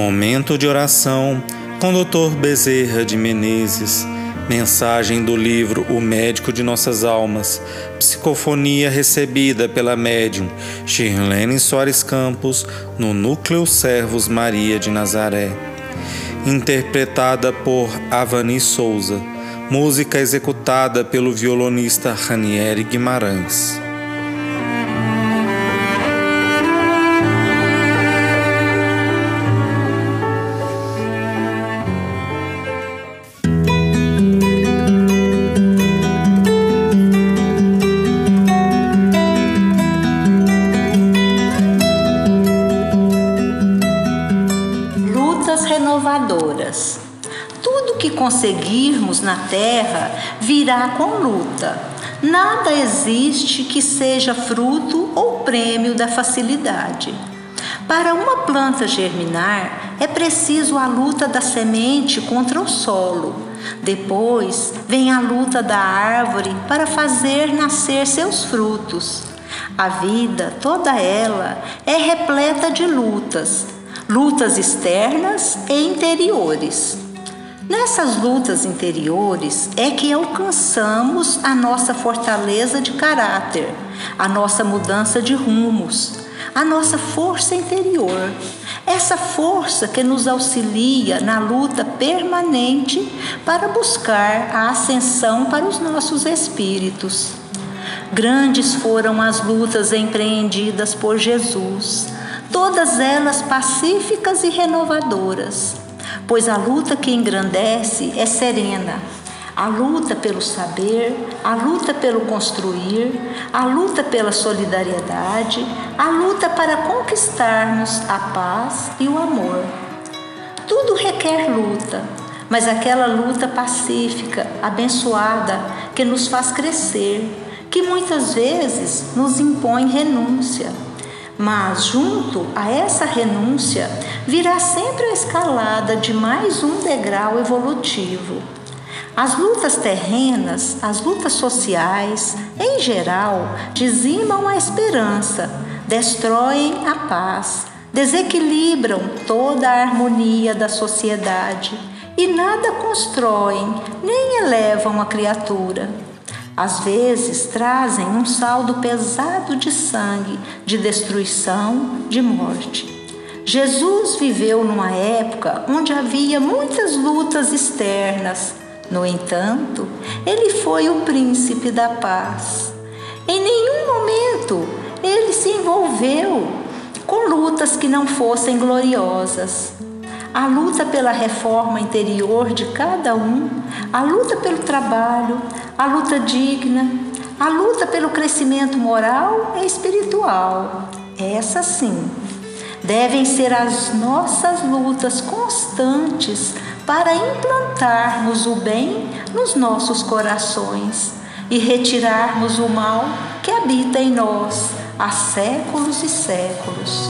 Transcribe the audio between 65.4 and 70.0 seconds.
da árvore para fazer nascer seus frutos. A